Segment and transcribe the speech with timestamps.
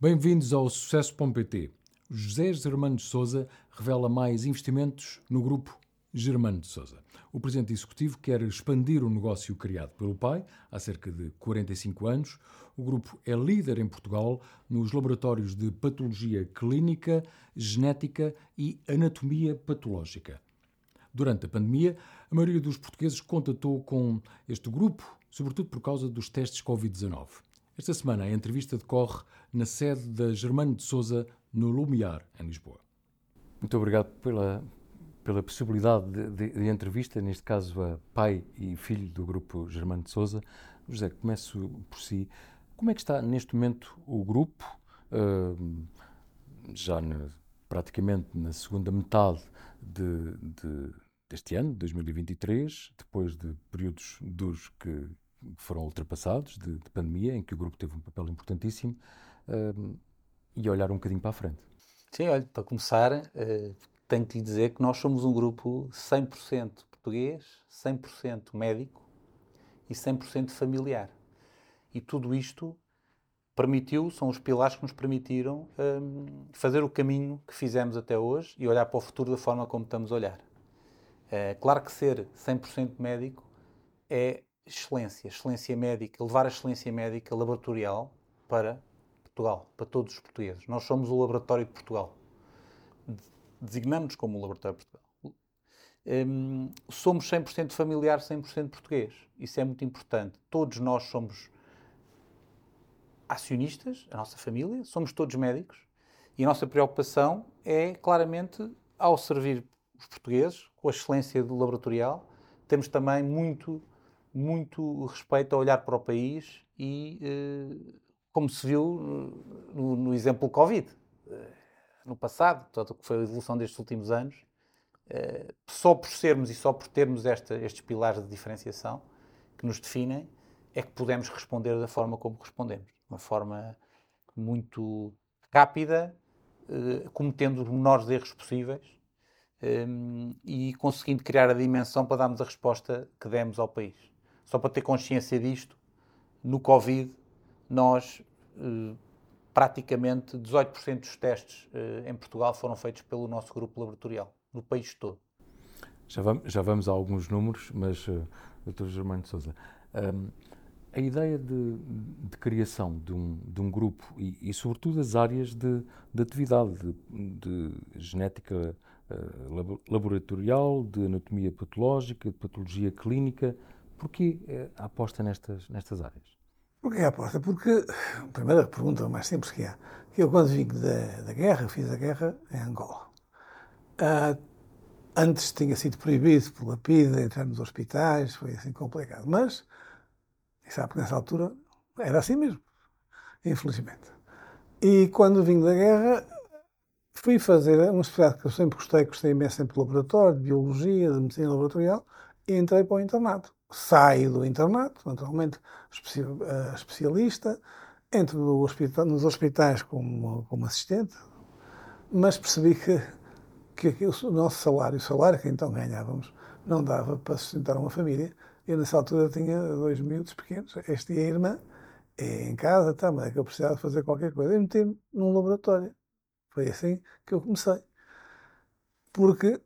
[0.00, 1.72] Bem-vindos ao Sucesso.pt.
[2.08, 5.76] José Germano de Souza revela mais investimentos no grupo
[6.14, 7.02] Germano de Souza.
[7.32, 12.38] O presidente executivo quer expandir o negócio criado pelo pai há cerca de 45 anos.
[12.76, 14.40] O grupo é líder em Portugal
[14.70, 17.24] nos laboratórios de patologia clínica,
[17.56, 20.40] genética e anatomia patológica.
[21.12, 21.96] Durante a pandemia,
[22.30, 27.47] a maioria dos portugueses contatou com este grupo, sobretudo por causa dos testes Covid-19.
[27.78, 29.22] Esta semana a entrevista decorre
[29.52, 32.80] na sede da Germano de Souza, no Lumiar, em Lisboa.
[33.60, 34.64] Muito obrigado pela,
[35.22, 40.02] pela possibilidade de, de, de, entrevista, neste caso a pai e filho do grupo Germano
[40.02, 40.42] de Souza.
[40.88, 42.28] José, começo por si.
[42.76, 44.64] Como é que está neste momento o grupo,
[45.12, 45.86] uh,
[46.74, 47.00] já
[47.68, 49.44] praticamente na segunda metade
[49.80, 50.34] de,
[51.30, 55.08] deste ano, 2023, depois de períodos duros que
[55.56, 58.96] foram ultrapassados de, de, pandemia, em que o grupo teve um papel importantíssimo,
[59.48, 59.98] uh,
[60.56, 61.58] e olhar um bocadinho para a frente.
[62.10, 63.76] Sim, olha, para começar, uh,
[64.08, 69.02] tenho que lhe dizer que nós somos um grupo 100% português, 100% médico
[69.88, 71.10] e 100% familiar.
[71.94, 72.76] E tudo isto
[73.54, 78.54] permitiu, são os pilares que nos permitiram um, fazer o caminho que fizemos até hoje
[78.56, 80.38] e olhar para o futuro da forma como estamos a olhar.
[81.26, 83.44] Uh, claro que ser 100% médico
[84.08, 88.12] é excelência, excelência médica, levar a excelência médica laboratorial
[88.46, 88.82] para
[89.24, 90.66] Portugal, para todos os portugueses.
[90.66, 92.16] Nós somos o laboratório de Portugal.
[93.60, 95.08] Designamos-nos como o laboratório de Portugal.
[96.06, 99.14] Um, somos 100% familiar, 100% português.
[99.38, 100.38] Isso é muito importante.
[100.48, 101.50] Todos nós somos
[103.28, 105.78] acionistas, a nossa família, somos todos médicos
[106.36, 109.64] e a nossa preocupação é claramente ao servir
[109.98, 112.26] os portugueses com a excelência do laboratorial,
[112.66, 113.82] temos também muito
[114.38, 118.00] muito respeito a olhar para o país e, eh,
[118.32, 119.42] como se viu
[119.74, 120.88] no, no exemplo Covid,
[121.26, 121.52] eh,
[122.06, 124.36] no passado, todo o que foi a evolução destes últimos anos,
[125.10, 129.02] eh, só por sermos e só por termos esta, estes pilares de diferenciação
[129.58, 130.30] que nos definem,
[130.72, 132.88] é que podemos responder da forma como respondemos.
[133.10, 133.76] Uma forma
[134.36, 135.12] muito
[135.52, 136.14] rápida,
[137.12, 138.86] cometendo os menores erros possíveis
[140.44, 143.96] e conseguindo criar a dimensão para darmos a resposta que demos ao país.
[144.48, 145.76] Só para ter consciência disto,
[146.42, 147.12] no Covid,
[147.68, 148.22] nós
[148.56, 148.94] eh,
[149.52, 154.94] praticamente 18% dos testes eh, em Portugal foram feitos pelo nosso grupo laboratorial, no país
[154.94, 155.18] todo.
[156.08, 158.26] Já vamos, já vamos a alguns números, mas, uh,
[158.64, 158.86] Dr.
[158.86, 159.54] Germano Souza,
[159.94, 160.28] um,
[160.94, 165.54] a ideia de, de, criação de um, de um grupo e, e, sobretudo, as áreas
[165.54, 165.82] de,
[166.14, 168.74] de atividade de, de genética
[169.10, 173.54] uh, laboratorial, de anatomia patológica, de patologia clínica,
[173.98, 176.38] Porquê eh, a aposta nestas, nestas áreas?
[176.80, 177.40] Porquê a aposta?
[177.40, 177.84] Porque,
[178.22, 179.76] a primeira pergunta mais simples que há,
[180.12, 183.08] que eu quando vim da, da guerra, fiz a guerra em Angola.
[184.00, 184.40] Uh,
[185.16, 189.26] antes tinha sido proibido pela PIDE entrar nos hospitais, foi assim complicado.
[189.26, 189.64] Mas,
[190.68, 191.52] sabe que nessa altura
[191.98, 192.60] era assim mesmo,
[193.44, 194.12] infelizmente.
[194.80, 196.24] E quando vim da guerra,
[197.14, 201.10] fui fazer uma especialidade que eu sempre gostei, gostei imenso sempre do laboratório, de biologia,
[201.10, 202.06] de medicina laboratorial,
[202.56, 205.58] entrei para o internato saio do internato, naturalmente
[206.16, 207.60] eh, especialista,
[208.12, 211.14] entro no hospital, nos hospitais como, como assistente,
[212.10, 216.32] mas percebi que, que o nosso salário, o salário que então ganhávamos,
[216.66, 218.34] não dava para sustentar uma família.
[218.66, 221.58] Eu, nessa altura, tinha dois miúdos pequenos, este e a irmã,
[222.18, 224.54] e em casa também, que eu precisava fazer qualquer coisa.
[224.54, 225.94] E meti-me num laboratório.
[226.50, 227.82] Foi assim que eu comecei
[229.12, 229.60] porque,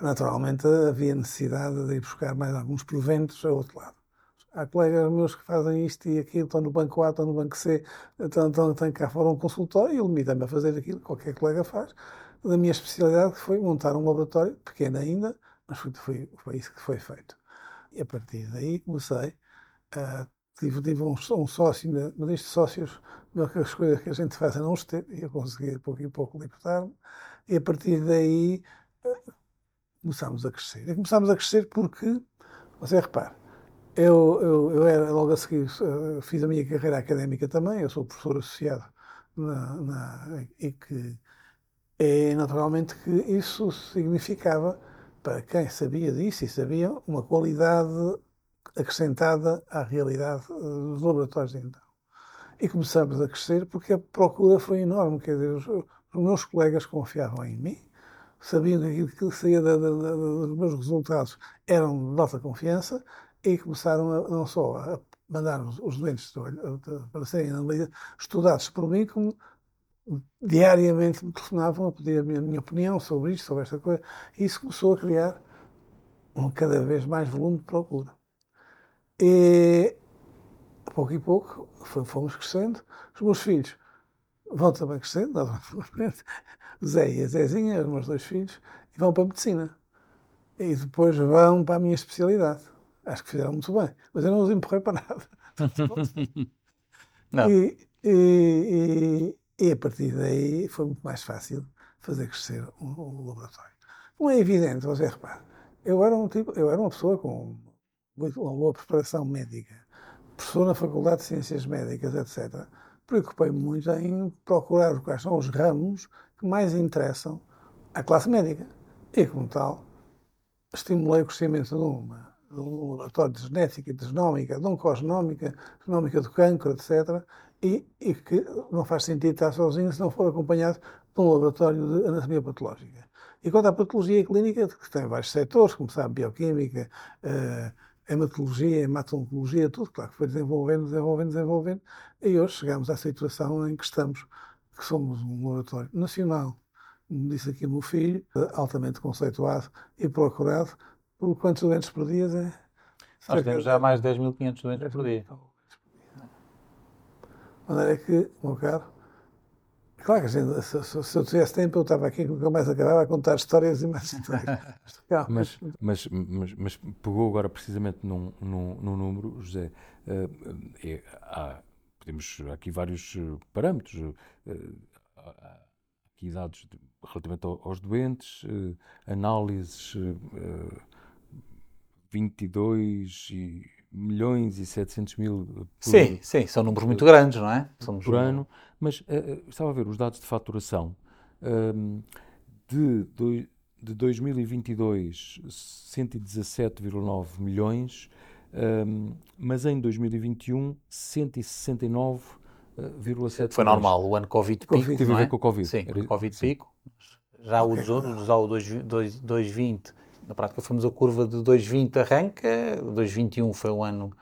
[0.00, 3.96] naturalmente, havia necessidade de ir buscar mais alguns proventos ao outro lado.
[4.52, 7.56] Há colegas meus que fazem isto e aquilo, estão no banco A, estão no banco
[7.56, 7.84] C,
[8.18, 11.34] estão, estão, estão cá fora um consultório e eu limito-me a fazer aquilo que qualquer
[11.34, 11.94] colega faz.
[12.44, 16.80] Da minha especialidade, foi montar um laboratório, pequeno ainda, mas foi, foi, foi isso que
[16.80, 17.36] foi feito.
[17.92, 19.34] E a partir daí comecei
[19.92, 20.26] a
[20.58, 23.00] tive, tive um, um, sócio, mas estes sócios,
[23.54, 26.08] as coisas que a gente faz a não os ter, e eu consegui pouco e
[26.08, 26.94] pouco libertar-me,
[27.48, 28.62] e a partir daí
[30.02, 30.88] começámos a crescer.
[30.88, 32.20] E começámos a crescer porque,
[32.80, 33.34] você repare,
[33.96, 37.90] eu, eu, eu era logo a seguir, eh, fiz a minha carreira académica também, eu
[37.90, 38.84] sou professor associado
[39.36, 41.18] na, na, e que
[41.98, 44.78] é naturalmente que isso significava,
[45.22, 48.18] para quem sabia disso e sabia, uma qualidade
[48.76, 51.82] acrescentada à realidade eh, dos laboratórios de então.
[52.60, 55.60] E começamos a crescer porque a procura foi enorme, quer dizer,
[56.20, 57.78] meus colegas confiavam em mim,
[58.40, 63.04] sabiam que aquilo que saía da, da, da, dos meus resultados eram de nossa confiança
[63.42, 66.32] e começaram a, não só a mandar os, doentes
[67.12, 67.52] para serem
[68.18, 69.36] estudados por mim, como
[70.40, 74.02] diariamente me telefonavam a pedir a minha, a minha opinião sobre isto, sobre esta coisa.
[74.38, 75.42] E isso começou a criar
[76.34, 78.10] um cada vez mais volume de procura.
[79.20, 79.96] E,
[80.86, 81.68] a pouco e pouco,
[82.04, 82.80] fomos crescendo.
[83.14, 83.76] Os meus filhos
[84.52, 85.48] vão também crescendo.
[86.84, 88.60] Zé e a Zezinha, os meus dois filhos,
[88.94, 89.76] e vão para a medicina.
[90.58, 92.62] E depois vão para a minha especialidade.
[93.04, 93.90] Acho que fizeram muito bem.
[94.12, 95.28] Mas eu não os empurrei para nada.
[97.32, 97.50] não.
[97.50, 101.66] E, e, e, e, a partir daí foi muito mais fácil
[102.00, 103.72] fazer crescer o, laboratório.
[104.18, 105.44] Não é evidente, você repara,
[105.84, 107.56] eu era, um tipo, eu era uma pessoa com
[108.16, 109.74] muito, uma boa preparação médica,
[110.36, 112.66] professor na Faculdade de Ciências Médicas, etc.
[113.08, 116.06] Preocupei-me muito em procurar quais são os ramos
[116.38, 117.40] que mais interessam
[117.94, 118.66] à classe médica.
[119.16, 119.82] E, como tal,
[120.74, 125.54] estimulei o crescimento de, uma, de um laboratório de genética, de genómica, de oncogenómica,
[125.86, 127.24] genómica do cancro, etc.
[127.62, 132.00] E, e, que não faz sentido estar sozinho se não for acompanhado de um laboratório
[132.02, 133.08] de anatomia patológica.
[133.42, 136.90] E quanto à patologia clínica, que tem vários setores, como sabe, bioquímica,
[137.24, 137.72] uh,
[138.08, 141.82] hematologia, hematologia, tudo, claro foi desenvolvendo, desenvolvendo, desenvolvendo,
[142.22, 144.26] e hoje chegamos à situação em que estamos,
[144.76, 146.56] que somos um laboratório nacional,
[147.06, 148.24] como disse aqui o meu filho,
[148.54, 150.70] altamente conceituado e procurado
[151.18, 152.68] por quantos doentes por dia é?
[153.28, 155.26] Nós temos já mais de 10.500 doentes por dia.
[157.66, 158.84] De maneira que, meu caro,
[160.08, 163.06] Claro que gente, se, se, eu tivesse tempo, eu estava aqui, nunca mais acabava a
[163.06, 164.58] contar histórias e mais histórias.
[165.28, 169.70] mas, mas, mas, mas, pegou agora precisamente num, num, num número, José.
[170.06, 171.62] Uh, é, há,
[172.02, 174.00] temos aqui vários eh, parâmetros.
[174.46, 174.78] Uh,
[175.14, 175.60] há
[176.14, 178.74] aqui dados de, relativamente aos doentes, uh,
[179.06, 180.82] análises uh,
[182.10, 187.68] 22 e milhões e 700 mil por, sim, sim, são números muito grandes, não é?
[187.80, 188.46] Somos por ano,
[188.78, 190.94] mas uh, estava a ver os dados de faturação
[191.42, 192.00] um,
[192.68, 193.48] de, do,
[193.82, 198.10] de 2022 117,9 milhões,
[198.86, 205.26] um, mas em 2021 169,7 Foi normal, o ano Covid pico, Teve a ver é?
[205.26, 205.66] com o Covid.
[205.66, 206.48] Sim, Era, Covid sim.
[206.48, 206.70] pico.
[207.40, 209.94] Já outros, já o 2020
[210.28, 212.48] na prática fomos a curva de 2,20 arranca,
[212.82, 214.12] 2,21 foi um ano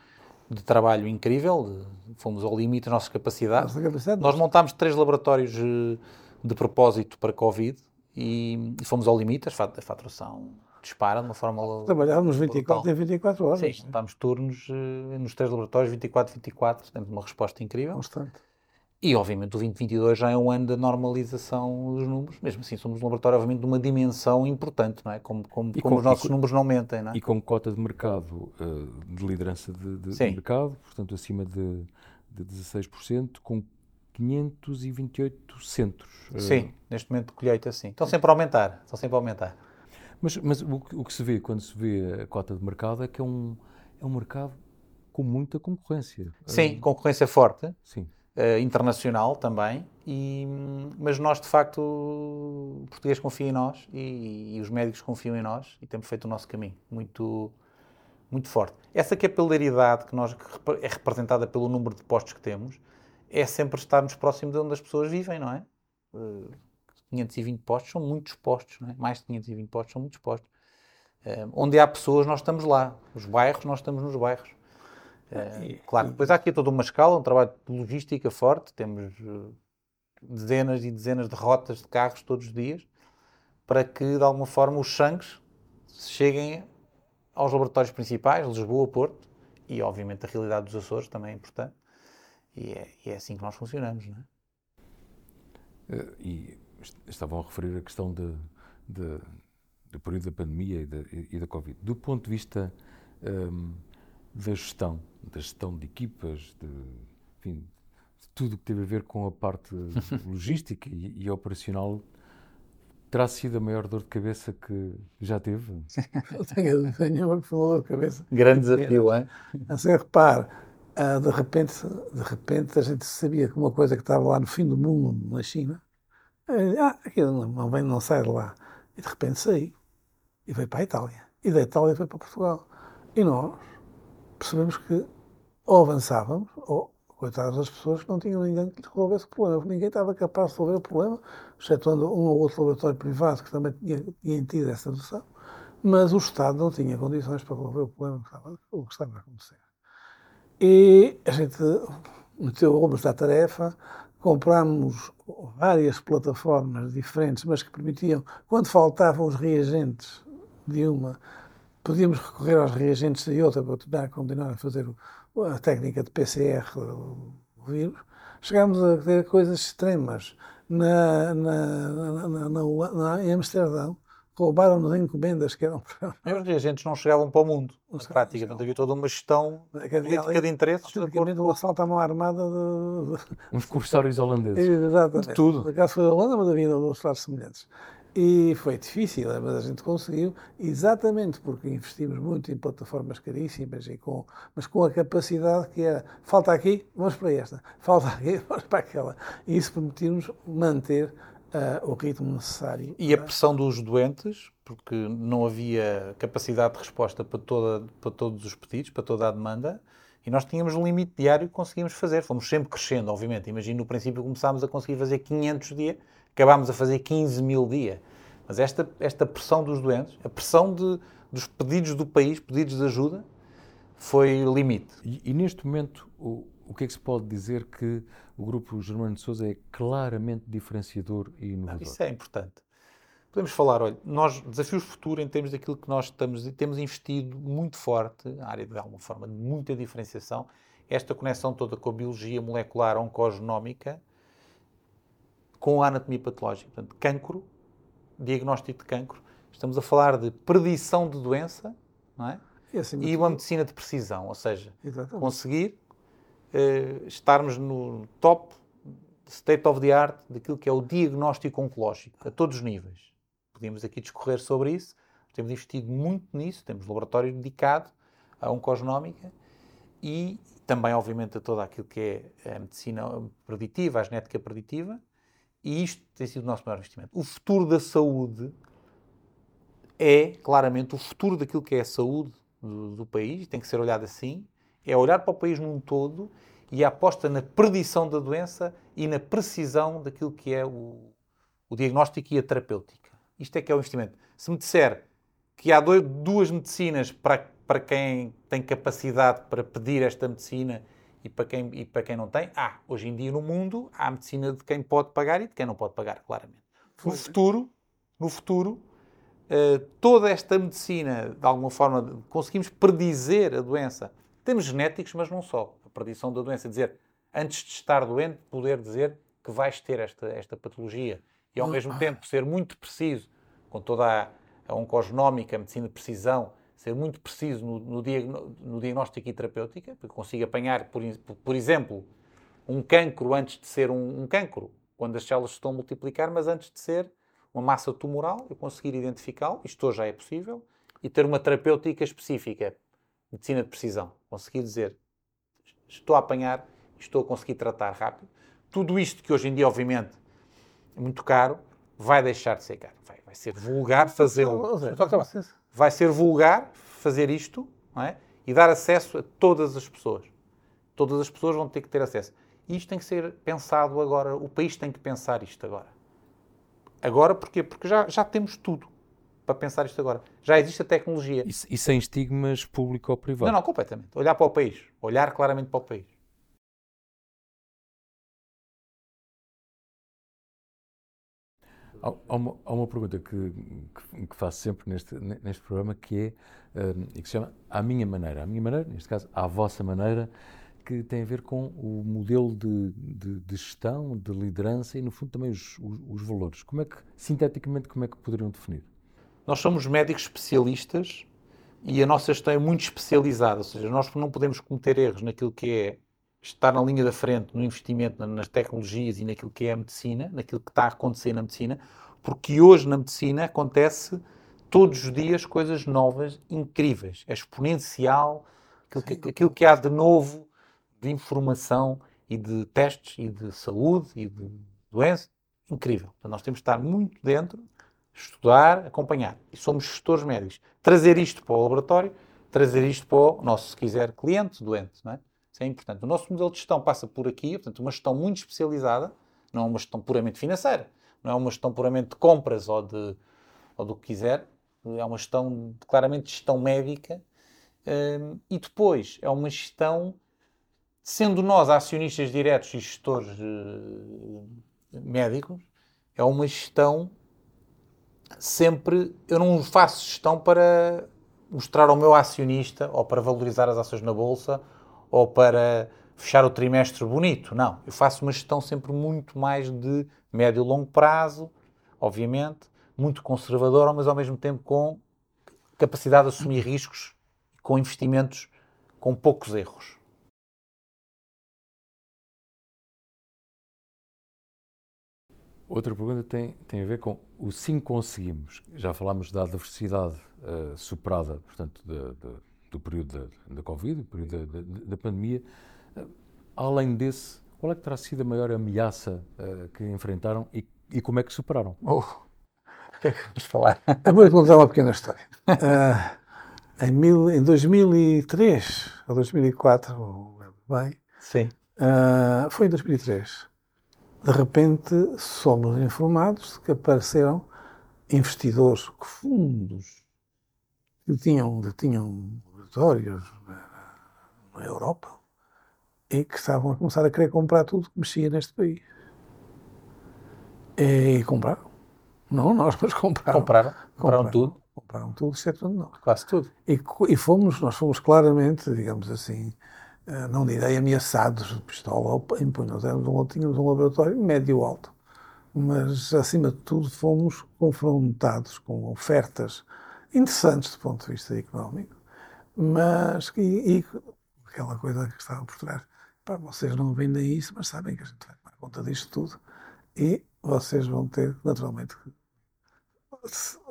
[0.49, 1.85] de trabalho incrível,
[2.17, 3.75] fomos ao limite das nossas capacidades.
[3.75, 4.23] Nossa capacidade.
[4.23, 5.99] Nós montámos três laboratórios eh,
[6.45, 7.77] de propósito para Covid
[8.17, 10.51] e, e fomos ao limite, a faturação
[10.81, 11.85] dispara de uma forma...
[11.85, 13.59] Trabalhávamos 24 em 24 horas.
[13.59, 17.95] Sim, montámos turnos uh, nos três laboratórios, 24, 24, temos uma resposta incrível.
[17.97, 18.41] Constante.
[19.03, 22.41] E, obviamente, o 2022 já é um ano da normalização dos números.
[22.41, 25.19] Mesmo assim, somos um laboratório, obviamente, de uma dimensão importante, não é?
[25.19, 27.17] Como, como, como com, os nossos com, números não mentem, não é?
[27.17, 31.85] E com cota de mercado, uh, de liderança de, de, de, mercado, portanto, acima de,
[32.31, 33.63] de 16%, com
[34.15, 36.31] 528 centros.
[36.31, 37.89] Uh, sim, neste momento de colheita, sim.
[37.89, 39.57] Estão sempre a aumentar, estão sempre a aumentar.
[40.23, 43.09] Mas, mas o, o, que se vê quando se vê a cota de mercado é
[43.09, 43.55] que é um,
[44.01, 44.55] é um mercado
[45.13, 46.33] com muita concorrência.
[46.47, 47.71] Sim, uh, concorrência forte.
[47.85, 50.47] Sim uh, internacional também, e,
[50.99, 55.43] mas nós, de facto, o português confia em nós e, e, os médicos confiam em
[55.43, 57.53] nós e temos feito o nosso caminho muito,
[58.31, 58.77] muito forte.
[58.95, 60.43] Essa capilaridade que, nós, que
[60.83, 62.79] é representada pelo número de postos que temos
[63.29, 65.65] é sempre estarmos próximo de onde as pessoas vivem, não é?
[66.15, 66.57] Uh, eh,
[67.11, 68.95] 520 postos são muitos postos, não é?
[68.95, 70.49] mais de 520 postos são muitos postos.
[71.27, 72.97] Uh, onde há pessoas, nós estamos lá.
[73.13, 74.49] Os bairros, nós estamos nos bairros.
[75.31, 79.53] É, claro, depois há aqui toda uma escala, um trabalho de logística forte, temos eh,
[80.23, 82.87] dezenas e dezenas de rotas de carros todos os dias,
[83.67, 85.41] para que de alguma forma os sangues
[85.89, 86.65] cheguem
[87.35, 89.29] aos laboratórios principais, Lisboa, Porto,
[89.69, 91.75] e obviamente a realidade dos Açores também é importante,
[92.55, 94.25] e é, e é assim que nós funcionamos, não é?
[95.89, 96.59] Eh, e
[97.09, 98.33] estavam a referir a questão de,
[98.89, 99.19] de,
[99.91, 101.77] do período da pandemia e da, e da Covid.
[101.83, 102.73] Do ponto de vista
[103.23, 103.75] um,
[104.37, 106.69] da gestão, da gestão de equipas, de,
[107.39, 107.67] enfim,
[108.21, 109.75] de tudo o que teve a ver com a parte
[110.27, 112.03] logística e, e, operacional,
[113.11, 115.83] terá sido a maior dor de cabeça que já teve?
[116.33, 118.27] Não tenho nenhuma que foi uma dor de cabeça.
[118.31, 119.27] Grande desafio, é?
[119.69, 120.47] Assim, repare,
[120.99, 121.75] uh, de, repente,
[122.13, 125.35] de repente a gente sabia que uma coisa que estava lá no fim do mundo,
[125.35, 125.81] na China,
[126.49, 128.55] eh, ah, aquilo não, vem, não sai de lá.
[128.99, 129.75] E de repente saí
[130.47, 131.23] e veio para a Itália.
[131.43, 132.69] E da Itália foi para Portugal.
[133.15, 133.59] E nós
[134.39, 135.05] percebemos que
[135.67, 139.65] ou avançávamos, ou, coitadas das pessoas que não tinham ninguém que resolvesse o problema.
[139.65, 141.21] Ninguém estava capaz de resolver o problema,
[141.59, 145.23] excetuando um ou outro laboratório privado que também tinha, tinha tido essa noção,
[145.83, 149.17] mas o Estado não tinha condições para resolver o problema que estava, o que estava
[149.17, 149.57] a acontecer.
[150.61, 151.57] E a gente
[152.39, 153.77] meteu ombros à tarefa,
[154.21, 155.11] comprámos
[155.57, 160.25] várias plataformas diferentes, mas que permitiam, quando faltavam os reagentes
[160.67, 161.19] de uma,
[161.87, 164.85] podíamos recorrer aos reagentes de outra para continuar a fazer
[165.55, 167.33] a técnica de PCR do
[167.69, 167.99] vírus.
[168.41, 170.37] Chegámos a ter coisas extremas.
[170.69, 173.97] Na, na, na, na, em Amsterdão,
[174.37, 175.81] roubaram-nos encomendas que eram.
[176.25, 178.47] Os reagentes não chegavam para o mundo, na prática.
[178.47, 180.91] Portanto, havia toda uma gestão política de interesses.
[180.91, 183.37] Praticamente o assalto à mão armada de...
[183.53, 184.59] Uns cursários holandeses.
[184.69, 185.29] Exatamente.
[185.29, 185.63] De tudo.
[185.63, 187.69] No caso foi a Holanda, mas havia outros lados semelhantes.
[188.19, 193.99] E foi difícil, mas a gente conseguiu, exatamente porque investimos muito em plataformas caríssimas, e
[193.99, 198.65] com, mas com a capacidade que era, falta aqui, vamos para esta, falta aqui, vamos
[198.65, 199.17] para aquela.
[199.47, 201.13] E isso permitiu-nos manter
[201.53, 202.97] uh, o ritmo necessário.
[202.99, 208.47] E a pressão dos doentes, porque não havia capacidade de resposta para, toda, para todos
[208.47, 209.79] os pedidos, para toda a demanda,
[210.25, 212.23] e nós tínhamos um limite diário que conseguíamos fazer.
[212.23, 213.51] Fomos sempre crescendo, obviamente.
[213.51, 215.99] Imagino no princípio começámos a conseguir fazer 500 dia,
[216.37, 218.03] acabámos a fazer 15 mil dia.
[218.47, 221.01] Mas esta, esta pressão dos doentes, a pressão de,
[221.33, 223.25] dos pedidos do país, pedidos de ajuda,
[223.97, 224.95] foi limite.
[225.03, 228.03] E, e neste momento, o, o que é que se pode dizer que
[228.37, 231.83] o grupo Germano de Souza é claramente diferenciador e inovador?
[231.83, 232.53] Isso é importante.
[233.33, 237.79] Podemos falar, olha, nós, desafios futuro em termos daquilo que nós estamos, temos investido muito
[237.79, 240.47] forte, na área de alguma forma de muita diferenciação,
[240.89, 244.01] esta conexão toda com a biologia molecular oncogenómica,
[245.67, 246.71] com a anatomia patológica.
[246.73, 247.45] Portanto, cancro,
[248.17, 249.21] diagnóstico de cancro,
[249.51, 251.75] estamos a falar de predição de doença,
[252.17, 252.41] não é?
[252.73, 255.21] E, e uma medicina de precisão, ou seja, Exatamente.
[255.21, 255.77] conseguir
[256.55, 258.55] uh, estarmos no top
[259.27, 263.13] state of the art daquilo que é o diagnóstico oncológico, a todos os níveis.
[263.53, 264.95] Podíamos aqui discorrer sobre isso,
[265.35, 267.91] temos investido muito nisso, temos laboratório dedicado
[268.41, 269.33] à oncogenómica
[270.01, 273.03] e também, obviamente, a todo aquilo que é a medicina
[273.45, 275.01] preditiva, a genética preditiva,
[275.67, 277.11] e isto tem sido o nosso maior investimento.
[277.13, 278.55] O futuro da saúde
[279.99, 282.33] é, claramente, o futuro daquilo que é a saúde
[282.63, 284.47] do, do país, tem que ser olhado assim,
[284.85, 286.31] é olhar para o país num todo
[286.71, 291.13] e a aposta na predição da doença e na precisão daquilo que é o,
[291.69, 293.11] o diagnóstico e a terapêutica.
[293.37, 294.17] Isto é que é o investimento.
[294.37, 295.05] Se me disser
[295.57, 300.85] que há dois, duas medicinas para, para quem tem capacidade para pedir esta medicina
[301.25, 304.07] e para, quem, e para quem não tem, ah, hoje em dia no mundo há
[304.07, 306.63] a medicina de quem pode pagar e de quem não pode pagar, claramente.
[307.05, 307.71] No futuro,
[308.19, 308.81] no futuro,
[309.51, 314.11] uh, toda esta medicina, de alguma forma, conseguimos predizer a doença
[314.47, 315.77] temos genéticos, mas não só.
[315.85, 317.01] A predição da doença, dizer,
[317.35, 321.21] antes de estar doente, poder dizer que vais ter esta, esta patologia.
[321.55, 323.29] E ao mesmo tempo ser muito preciso,
[323.69, 324.29] com toda a,
[324.69, 329.33] a oncogenómica, a medicina de precisão, ser muito preciso no, no, diagno, no diagnóstico e
[329.33, 331.03] terapêutica, porque consiga apanhar, por,
[331.43, 332.05] por exemplo,
[332.69, 336.47] um cancro antes de ser um, um cancro, quando as células estão a multiplicar, mas
[336.47, 337.11] antes de ser
[337.53, 340.63] uma massa tumoral, eu conseguir identificá-lo, isto hoje já é possível,
[341.03, 342.77] e ter uma terapêutica específica
[343.33, 344.13] medicina de precisão.
[344.29, 344.97] Conseguir dizer,
[345.89, 346.67] estou a apanhar,
[346.99, 348.29] estou a conseguir tratar rápido.
[348.71, 350.17] Tudo isto que hoje em dia, obviamente,
[350.97, 351.59] é muito caro,
[351.97, 352.95] vai deixar de ser caro.
[353.07, 354.59] Vai, vai ser vulgar fazê-lo.
[355.77, 358.17] Vai ser vulgar fazer isto não é?
[358.47, 360.25] e dar acesso a todas as pessoas.
[360.97, 362.33] Todas as pessoas vão ter que ter acesso.
[362.67, 364.35] E isto tem que ser pensado agora.
[364.35, 365.89] O país tem que pensar isto agora.
[367.03, 367.63] Agora porquê?
[367.63, 368.89] Porque já, já temos tudo
[369.45, 370.23] para pensar isto agora.
[370.43, 371.45] Já existe a tecnologia.
[371.47, 373.53] E, e sem estigmas público ou privado?
[373.53, 374.09] Não, não, completamente.
[374.15, 374.83] Olhar para o país.
[375.03, 376.07] Olhar claramente para o país.
[382.29, 383.53] Há uma, há uma pergunta que,
[384.13, 386.33] que, que, faço sempre neste, neste programa que
[386.75, 388.43] é, um, e que se chama À Minha Maneira.
[388.43, 390.31] À Minha Maneira, neste caso, à vossa maneira,
[390.85, 395.11] que tem a ver com o modelo de, de, de gestão, de liderança e, no
[395.11, 396.63] fundo, também os, os, os valores.
[396.63, 398.85] Como é que, sinteticamente, como é que poderiam definir?
[399.47, 401.27] Nós somos médicos especialistas
[401.83, 405.53] e a nossa gestão é muito especializada, ou seja, nós não podemos cometer erros naquilo
[405.53, 405.99] que é
[406.49, 410.31] estar na linha da frente no investimento nas tecnologias e naquilo que é a medicina,
[410.33, 411.79] naquilo que está a acontecer na medicina,
[412.23, 414.21] porque hoje na medicina acontece
[414.71, 418.45] todos os dias coisas novas, incríveis, é exponencial,
[418.89, 420.49] aquilo que, aquilo que há de novo
[421.01, 424.51] de informação e de testes e de saúde e de
[424.91, 425.29] doença,
[425.71, 426.11] incrível.
[426.19, 427.63] Então nós temos de estar muito dentro
[428.17, 429.37] estudar, acompanhar.
[429.53, 430.61] E somos gestores médicos.
[430.83, 432.15] Trazer isto para o laboratório,
[432.51, 435.05] trazer isto para o nosso, se quiser, cliente, doente.
[435.05, 435.21] Não é?
[435.57, 436.05] Isso é importante.
[436.05, 439.11] O nosso modelo de gestão passa por aqui, portanto, uma gestão muito especializada,
[439.55, 440.91] não é uma gestão puramente financeira,
[441.25, 443.17] não é uma gestão puramente de compras ou, de,
[443.75, 444.47] ou do que quiser,
[444.85, 447.23] é uma gestão, claramente, gestão médica.
[447.87, 450.15] Um, e depois é uma gestão
[451.03, 454.47] sendo nós acionistas diretos e gestores uh,
[454.93, 455.63] médicos,
[456.15, 457.11] é uma gestão
[458.39, 459.17] sempre.
[459.27, 461.09] Eu não faço gestão para
[461.51, 464.61] mostrar ao meu acionista ou para valorizar as ações na bolsa
[465.17, 467.55] ou para fechar o trimestre bonito.
[467.55, 467.81] Não.
[467.87, 471.51] Eu faço uma gestão sempre muito mais de médio e longo prazo,
[471.99, 472.69] obviamente,
[472.99, 475.01] muito conservadora, mas ao mesmo tempo com
[475.79, 477.15] capacidade de assumir riscos,
[477.63, 478.51] com investimentos
[479.01, 479.97] com poucos erros.
[485.67, 488.63] Outra pergunta tem, tem a ver com o sim conseguimos.
[488.75, 492.37] Já falámos da adversidade uh, superada, portanto, de, de,
[492.71, 495.43] do período da, da Covid, do período da, da, da pandemia.
[495.97, 496.09] Uh,
[496.57, 501.01] além desse, qual é que terá sido a maior ameaça uh, que enfrentaram e, e,
[501.01, 501.77] como é que superaram?
[501.83, 502.01] Oh,
[502.97, 503.83] o que é que vamos falar?
[504.05, 505.21] Eu vou contar uma pequena história.
[506.81, 511.49] em, mil, em 2003 ou 2004, bem, Sim.
[512.51, 513.49] foi em 2003
[514.27, 517.45] de repente somos informados de que apareceram
[518.11, 520.03] investidores, fundos,
[521.07, 522.43] que tinham, que tinham
[522.77, 523.33] laboratórios
[524.55, 525.09] na Europa
[526.11, 528.81] e que estavam a começar a querer comprar tudo que mexia neste país.
[530.77, 531.71] E compraram.
[532.31, 533.41] Não nós, mas compraram.
[533.41, 534.63] Compraram, compraram, compraram tudo.
[534.75, 535.97] Compraram tudo, exceto nós.
[536.03, 536.51] Quase tudo.
[536.69, 536.79] E,
[537.09, 539.55] e fomos, nós fomos claramente, digamos assim,
[540.07, 542.23] eh, não direi ameaçados de pistola.
[542.67, 544.93] Nós um, tínhamos um laboratório médio-alto,
[545.55, 549.65] mas acima de tudo fomos confrontados com ofertas
[550.13, 551.97] interessantes do ponto de vista económico,
[552.57, 553.85] mas e, e
[554.47, 555.83] aquela coisa que estava por trás.
[556.25, 559.41] Pá, vocês não vendem isso, mas sabem que a gente vai tomar conta disto tudo
[559.97, 561.97] e vocês vão ter, naturalmente,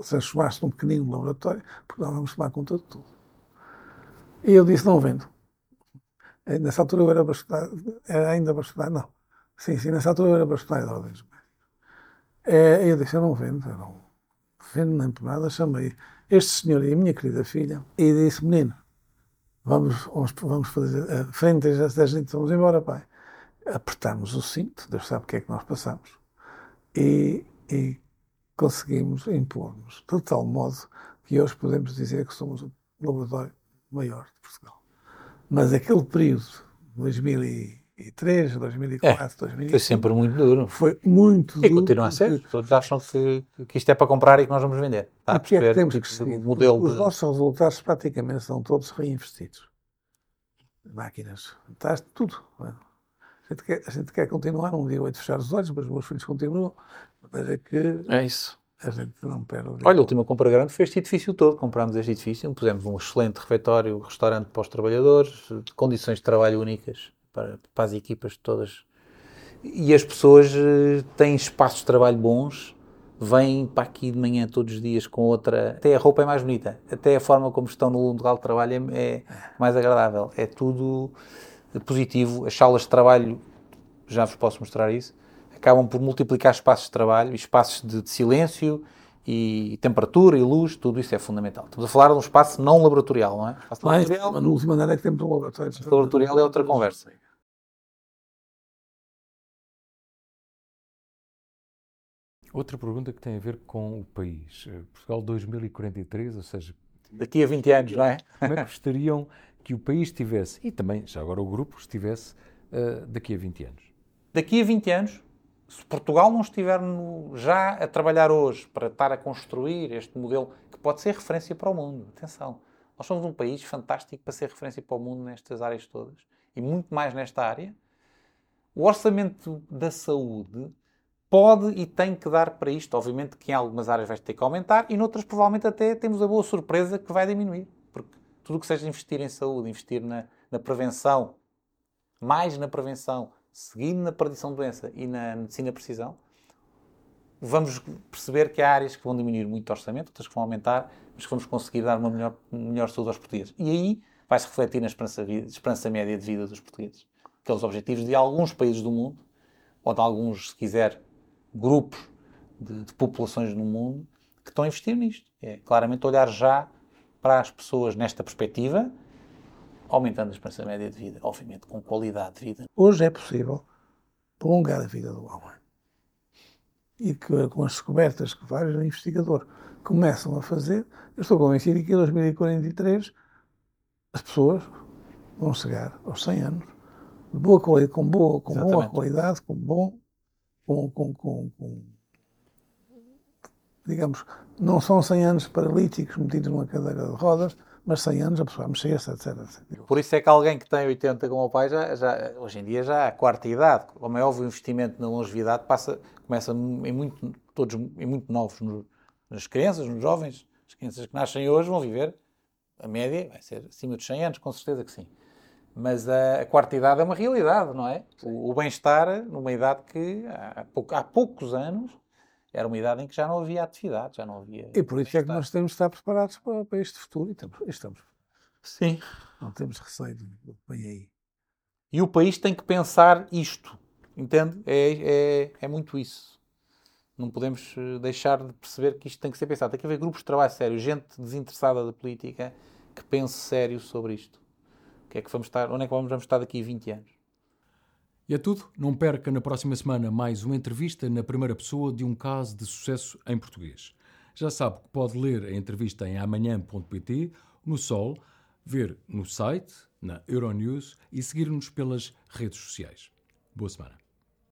[0.08, 3.06] transformar-se num pequenino laboratório, porque nós vamos tomar conta de tudo.
[4.44, 5.28] E eu disse: não vendo.
[6.46, 9.10] Eh, nessa altura eu era bastonário, era ainda bastonário, não.
[9.58, 11.26] Sim, sim, nessa altura eu era bastonário de ordens
[12.44, 14.06] é, Eu disse, eu não vendo, eu não
[14.74, 15.50] vendo nem por nada.
[15.50, 15.96] Chamei
[16.30, 18.74] este senhor e a minha querida filha e disse, menino,
[19.64, 20.08] vamos,
[20.42, 23.04] vamos, fazer a eh, frente da gente, vamos embora, pai.
[23.66, 26.10] Apertámos o cinto, Deus sabe o que é que nós passamos.
[26.96, 28.00] E, e
[28.56, 30.88] conseguimos impor-nos de tal modo
[31.24, 33.54] que hoje podemos dizer que somos o laboratório
[33.92, 34.82] maior de Portugal.
[35.50, 36.46] Mas aquele período,
[37.98, 39.70] 2003, 2004, é, 2005...
[39.70, 40.68] Foi sempre muito duro.
[40.68, 41.66] Foi muito e duro.
[41.66, 42.42] E continua a ser.
[42.50, 45.10] Todos acham que, que isto é para comprar e que nós vamos vender.
[45.20, 46.38] Está porque é que temos que seguir.
[46.40, 46.98] Modelo Os de...
[46.98, 49.70] nossos resultados praticamente são todos reinvestidos.
[50.94, 52.36] Máquinas, está tudo.
[52.60, 52.74] A
[53.50, 56.06] gente, quer, a gente quer continuar, um dia vai fechar os olhos, mas os meus
[56.06, 56.74] filhos continuam.
[57.32, 58.04] Mas é que...
[58.10, 59.70] É isso a gente não perde.
[59.84, 61.56] Olha, a última compra grande foi este edifício todo.
[61.56, 67.15] Comprámos este edifício, pusemos um excelente refeitório, restaurante para os trabalhadores, condições de trabalho únicas
[67.36, 68.86] para, para as equipas todas.
[69.64, 72.76] E as pessoas eh, têm espaços de trabalho bons,
[73.20, 75.72] vêm para aqui de manhã todos os dias com outra.
[75.72, 78.90] Até a roupa é mais bonita, até a forma como estão no local de trabalho
[78.92, 79.24] é, é
[79.60, 80.32] mais agradável.
[80.38, 81.12] É tudo
[81.86, 82.46] positivo.
[82.46, 83.40] As salas de trabalho,
[84.08, 85.14] já vos posso mostrar isso
[85.66, 88.84] acabam por multiplicar espaços de trabalho, espaços de, de silêncio
[89.26, 91.66] e temperatura e luz, tudo isso é fundamental.
[91.66, 93.52] Estamos a falar de um espaço não laboratorial, não é?
[93.64, 95.72] Espaço Mas, laboratorial, andar é que temos um laboratório.
[95.86, 97.12] Laboratorial é outra conversa.
[102.56, 104.66] Outra pergunta que tem a ver com o país.
[104.70, 106.74] Eh, Portugal 2043, ou seja...
[107.12, 108.18] Daqui a 20 anos, não é?
[108.40, 109.28] Como é que gostariam
[109.62, 112.34] que o país estivesse, e também, já agora o grupo, estivesse
[112.72, 113.84] uh, daqui a 20 anos?
[114.34, 115.24] Daqui a 20 anos,
[115.68, 120.54] se Portugal não estiver no, já a trabalhar hoje para estar a construir este modelo
[120.72, 122.62] que pode ser referência para o mundo, atenção,
[122.98, 126.62] nós somos um país fantástico para ser referência para o mundo nestas áreas todas e
[126.62, 127.76] muito mais nesta área.
[128.74, 130.72] O orçamento da saúde
[131.30, 132.96] pode e tem que dar para isto.
[132.96, 136.28] Obviamente que em algumas áreas vai ter que aumentar e noutras provavelmente até temos a
[136.28, 137.68] boa surpresa que vai diminuir.
[137.92, 141.36] Porque tudo o que seja investir em saúde, investir na, na prevenção,
[142.20, 146.18] mais na prevenção, seguindo na predição de doença e na medicina precisão,
[147.42, 150.92] vamos perceber que há áreas que vão diminuir muito o orçamento, outras que vão aumentar,
[151.14, 153.54] mas que vamos conseguir dar uma melhor, melhor saúde aos portugueses.
[153.58, 157.06] E aí vai-se refletir na esperança, esperança média de vida dos portugueses.
[157.44, 159.18] Aqueles objetivos de alguns países do mundo,
[159.84, 161.02] ou de alguns, se quiser,
[161.56, 162.00] grupos
[162.60, 164.08] de, de populações no mundo,
[164.44, 165.30] que estão a investir nisto.
[165.42, 166.68] É claramente olhar já
[167.22, 168.92] para as pessoas nesta perspectiva
[169.88, 172.66] aumentando a esperança média de vida, obviamente com qualidade de vida.
[172.76, 173.64] Hoje é possível
[174.38, 175.56] prolongar a vida do homem.
[177.00, 179.48] E que, com as descobertas que vários investigadores
[179.84, 183.14] começam a fazer, eu estou convencido que em 2043
[184.14, 184.64] as pessoas
[185.38, 186.76] vão chegar aos 100 anos
[187.34, 190.00] boa qualidade, com boa, com boa qualidade, com bom,
[190.66, 191.82] com, com, com, com,
[193.86, 194.26] digamos,
[194.60, 198.68] não são 100 anos paralíticos metidos numa cadeira de rodas, mas 100 anos a pessoa
[198.68, 199.82] mexer-se, etc, etc.
[199.86, 202.66] Por isso é que alguém que tem 80 como o pai, já, já, hoje em
[202.66, 207.76] dia já a quarta idade, é o investimento na longevidade passa, começa em muito, todos
[207.76, 208.86] em muito novos, no,
[209.30, 212.16] nas crianças, nos jovens, as crianças que nascem hoje vão viver,
[212.80, 215.08] a média vai ser acima dos 100 anos, com certeza que sim.
[215.76, 218.06] Mas a, a quarta idade é uma realidade, não é?
[218.24, 221.92] O, o bem-estar numa idade que há, há poucos anos
[222.54, 224.72] era uma idade em que já não havia atividade, já não havia.
[224.74, 227.34] E por isso é que nós temos de estar preparados para, para este futuro e
[227.34, 228.00] estamos, estamos.
[228.64, 229.00] Sim.
[229.42, 231.10] Não temos receio do que vem aí.
[231.92, 233.78] E o país tem que pensar isto,
[234.16, 234.64] entende?
[234.66, 236.40] É, é, é muito isso.
[237.18, 239.72] Não podemos eh, deixar de perceber que isto tem que ser pensado.
[239.72, 242.54] Tem que haver grupos de trabalho sério, gente desinteressada da política
[242.94, 244.45] que pense sério sobre isto.
[245.16, 247.10] Que é que vamos estar, onde é que vamos estar daqui a 20 anos?
[248.28, 248.66] E é tudo.
[248.78, 252.66] Não perca na próxima semana mais uma entrevista na primeira pessoa de um caso de
[252.66, 253.96] sucesso em português.
[254.36, 257.32] Já sabe que pode ler a entrevista em amanhã.pt,
[257.66, 258.22] no Sol,
[258.66, 263.10] ver no site, na Euronews e seguir-nos pelas redes sociais.
[263.56, 264.05] Boa semana.